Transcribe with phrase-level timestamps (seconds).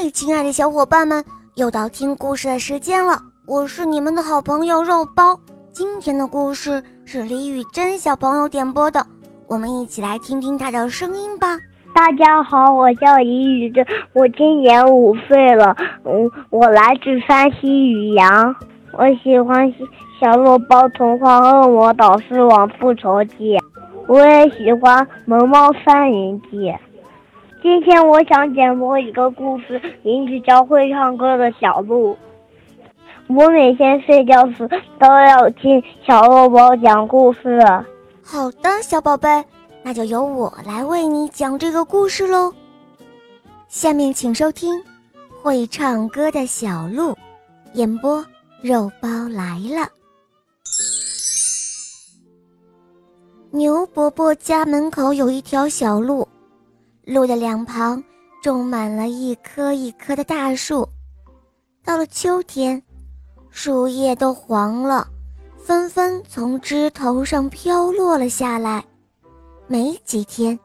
[0.00, 1.24] 嗨，亲爱的小伙伴们，
[1.56, 3.20] 又到听故事的时间了。
[3.46, 5.36] 我是你们的好朋友肉包。
[5.72, 9.04] 今天的故事是李雨珍小朋友点播的，
[9.48, 11.58] 我们一起来听听她的声音吧。
[11.92, 15.76] 大家好，我叫李雨珍，我今年五岁了。
[16.04, 18.54] 嗯，我来自山西禹阳，
[18.92, 19.74] 我喜欢
[20.20, 23.56] 小肉包童话《恶魔导师王复仇记》，
[24.06, 26.56] 我也喜欢《萌猫三人记》。
[27.60, 32.12] 今天我想点播一个故事，名字叫《会唱歌的小鹿》。
[33.26, 34.68] 我每天睡觉时
[35.00, 37.60] 都要听小肉包讲故事。
[38.22, 39.44] 好的，小宝贝，
[39.82, 42.54] 那就由我来为你讲这个故事喽。
[43.66, 44.78] 下面请收听
[45.42, 47.10] 《会唱歌的小鹿》，
[47.72, 48.24] 演播
[48.62, 49.88] 肉包来了。
[53.50, 56.27] 牛伯伯家门口有一条小路。
[57.08, 58.04] 路的两旁
[58.42, 60.86] 种满了一棵一棵的大树，
[61.82, 62.82] 到了秋天，
[63.48, 65.08] 树叶都黄了，
[65.56, 68.84] 纷纷从枝头上飘落了下来。
[69.66, 70.58] 没几天，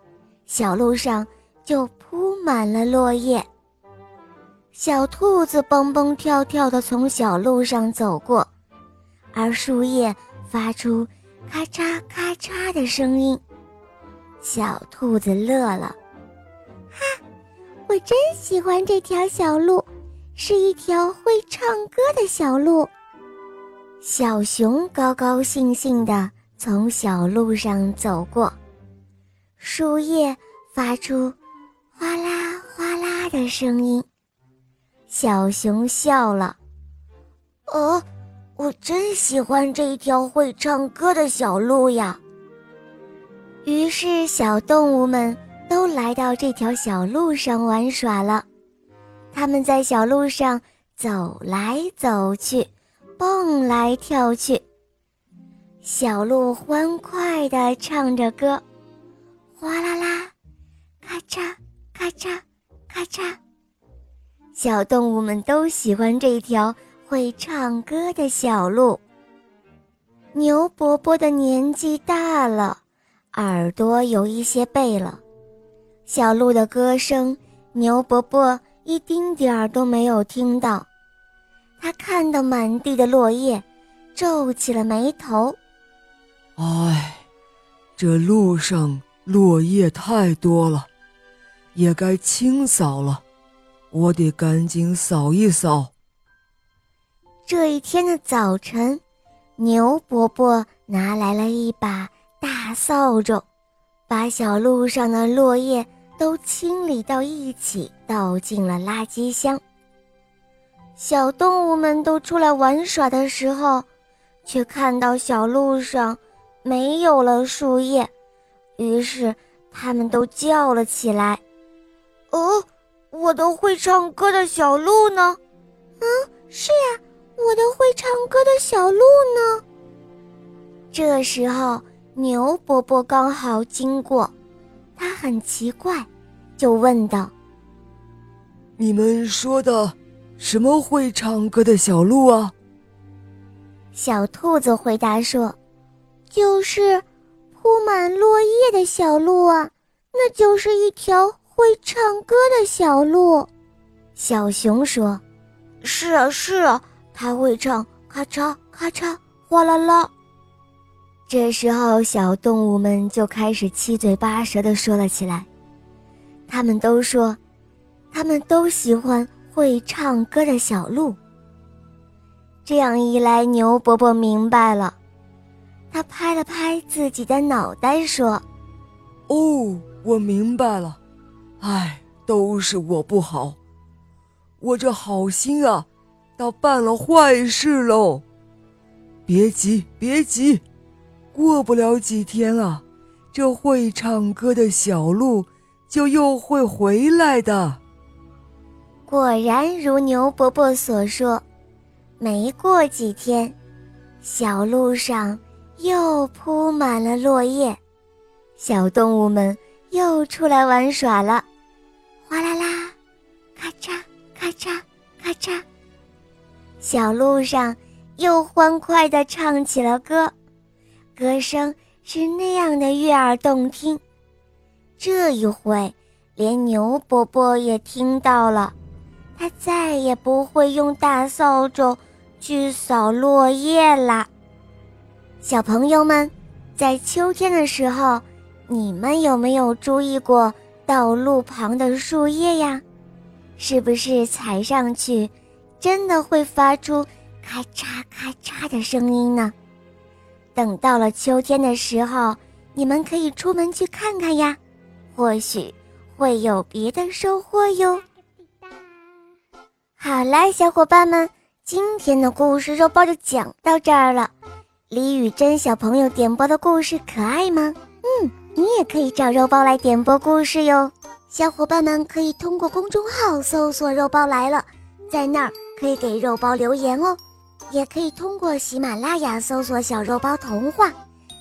[0.46, 1.26] 小路上
[1.64, 3.42] 就铺满了落叶。
[4.74, 8.46] 小兔子蹦蹦跳跳地从小路上走过，
[9.34, 10.14] 而树叶
[10.50, 11.08] 发出
[11.50, 13.40] 咔嚓咔嚓的声音。
[14.42, 15.96] 小兔子乐了。
[17.94, 19.86] 我真喜欢这条小路，
[20.34, 22.90] 是一条会唱歌的小路。
[24.02, 26.28] 小熊高高兴兴地
[26.58, 28.52] 从小路上走过，
[29.58, 30.36] 树叶
[30.74, 31.32] 发出
[31.92, 34.04] 哗啦哗啦的声音。
[35.06, 36.58] 小熊笑了，
[37.68, 38.02] 哦，
[38.56, 42.20] 我真喜欢这一条会唱歌的小路呀。
[43.66, 45.38] 于是，小动物们。
[45.74, 48.46] 都来到这条小路上玩耍了，
[49.32, 50.62] 他们在小路上
[50.96, 52.68] 走来走去，
[53.18, 54.62] 蹦来跳去。
[55.82, 58.62] 小鹿欢快地唱着歌，
[59.60, 60.30] 哗啦啦，
[61.02, 61.56] 咔嚓
[61.92, 62.40] 咔嚓
[62.88, 63.36] 咔嚓。
[64.54, 66.76] 小动物们都喜欢这条
[67.08, 69.00] 会唱歌的小鹿。
[70.34, 72.78] 牛伯伯的年纪大了，
[73.38, 75.20] 耳朵有一些背了。
[76.06, 77.36] 小鹿的歌声，
[77.72, 80.86] 牛伯伯一丁点儿都没有听到。
[81.82, 83.62] 他看到满地的落叶，
[84.14, 85.56] 皱起了眉头。
[86.56, 87.16] 唉，
[87.96, 90.86] 这路上落叶太多了，
[91.74, 93.22] 也该清扫了。
[93.90, 95.92] 我得赶紧扫一扫。
[97.46, 99.00] 这一天的早晨，
[99.56, 102.10] 牛伯伯拿来了一把
[102.40, 103.44] 大扫帚。
[104.14, 105.84] 把小路上的落叶
[106.20, 109.60] 都清理到一起，倒进了垃圾箱。
[110.96, 113.84] 小动物们都出来玩耍的时候，
[114.46, 116.16] 却看到小路上
[116.62, 118.08] 没有了树叶，
[118.78, 119.34] 于是
[119.72, 121.40] 他们都叫了起来
[122.30, 122.64] ：“哦，
[123.10, 125.36] 我的会唱歌的小鹿呢？
[126.02, 126.06] 嗯，
[126.50, 127.02] 是呀，
[127.36, 129.64] 我的会唱歌的小鹿呢？”
[130.94, 131.82] 这时候。
[132.16, 134.30] 牛伯伯刚好经过，
[134.96, 136.06] 他很奇怪，
[136.56, 137.30] 就问道
[138.78, 139.92] ：“你们说的
[140.38, 142.52] 什么会唱歌的小鹿啊？”
[143.92, 145.54] 小兔子回答说
[146.30, 147.02] ：“就是
[147.54, 149.70] 铺满落叶的小路啊，
[150.14, 153.48] 那就是一条会唱歌的小鹿。”
[154.14, 155.20] 小熊说
[155.84, 156.82] ：“是啊，是啊，
[157.12, 160.08] 它会唱咔嚓咔嚓，哗啦啦。”
[161.28, 165.44] 这时候，小动物们就开始七嘴八舌地说了起来。
[166.48, 167.36] 他们都说，
[168.12, 171.16] 他们都喜欢会唱歌的小鹿。
[172.64, 174.94] 这样一来，牛伯伯明白了，
[175.92, 178.42] 他拍了拍自己的脑袋，说
[179.28, 180.98] ：“哦，我明白了，
[181.62, 183.56] 哎，都是我不好，
[184.60, 185.86] 我这好心啊，
[186.38, 188.22] 倒办了坏事喽。
[189.26, 190.62] 别急，别急。”
[191.34, 192.82] 过不了几天啊，
[193.32, 195.44] 这会唱歌的小鹿
[195.90, 197.76] 就又会回来的。
[199.04, 201.42] 果然如牛伯伯所说，
[202.20, 203.52] 没过几天，
[204.22, 205.38] 小路上
[205.80, 207.76] 又铺满了落叶，
[208.56, 209.58] 小动物们
[209.90, 211.44] 又出来玩耍了，
[212.30, 212.90] 哗啦啦，
[213.56, 214.00] 咔嚓
[214.34, 214.80] 咔嚓
[215.22, 215.62] 咔嚓，
[216.80, 217.76] 小路上
[218.18, 220.32] 又欢快地唱起了歌。
[221.16, 221.74] 歌声
[222.04, 224.00] 是那样的悦耳动听，
[224.98, 225.94] 这一回
[226.34, 228.74] 连牛伯伯也听到了。
[229.38, 231.96] 他再也不会用大扫帚
[232.40, 234.28] 去扫落叶啦。
[235.40, 236.30] 小朋友们，
[236.76, 238.20] 在秋天的时候，
[238.68, 240.52] 你们有没有注意过
[240.86, 242.82] 道路旁的树叶呀？
[243.58, 245.30] 是不是踩上去，
[245.80, 247.06] 真的会发出
[247.44, 249.54] 咔嚓咔嚓的声音呢？
[250.54, 252.36] 等到了秋天的时候，
[252.74, 254.56] 你们可以出门去看看呀，
[255.16, 255.74] 或许
[256.18, 258.02] 会有别的收获哟。
[259.96, 261.30] 好啦，小伙伴们，
[261.64, 264.30] 今天的故事肉包就讲到这儿了。
[264.90, 267.74] 李雨珍小朋友点播的故事可爱吗？
[268.22, 270.92] 嗯，你也可以找肉包来点播故事哟。
[271.30, 274.64] 小伙伴们可以通过公众号搜索“肉包来了”，
[275.10, 277.18] 在那儿可以给肉包留言哦。
[277.74, 280.94] 也可以通过喜马拉雅搜索“小肉包童话”，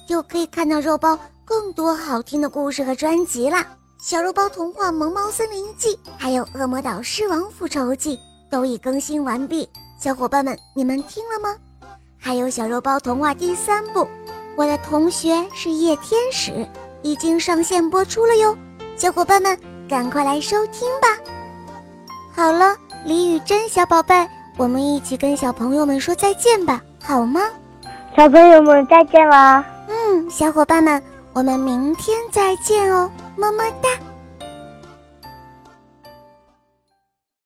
[0.09, 3.67] 就可以看到肉包更多好听的故事和专辑啦。
[4.01, 8.17] 小肉包童话《萌猫森林记》还有《恶魔岛狮王复仇记》
[8.51, 9.69] 都已更新完毕，
[10.01, 11.55] 小伙伴们你们听了吗？
[12.19, 14.01] 还有小肉包童话第三部
[14.57, 16.51] 《我的同学是夜天使》
[17.03, 18.57] 已经上线播出了哟，
[18.97, 21.09] 小伙伴们赶快来收听吧！
[22.35, 22.75] 好了，
[23.05, 24.27] 李雨珍小宝贝，
[24.57, 27.41] 我们一起跟小朋友们说再见吧，好吗？
[28.17, 29.65] 小朋友们再见啦！
[29.89, 31.03] 嗯，小伙伴们，
[31.33, 33.89] 我们明天再见哦，么么哒。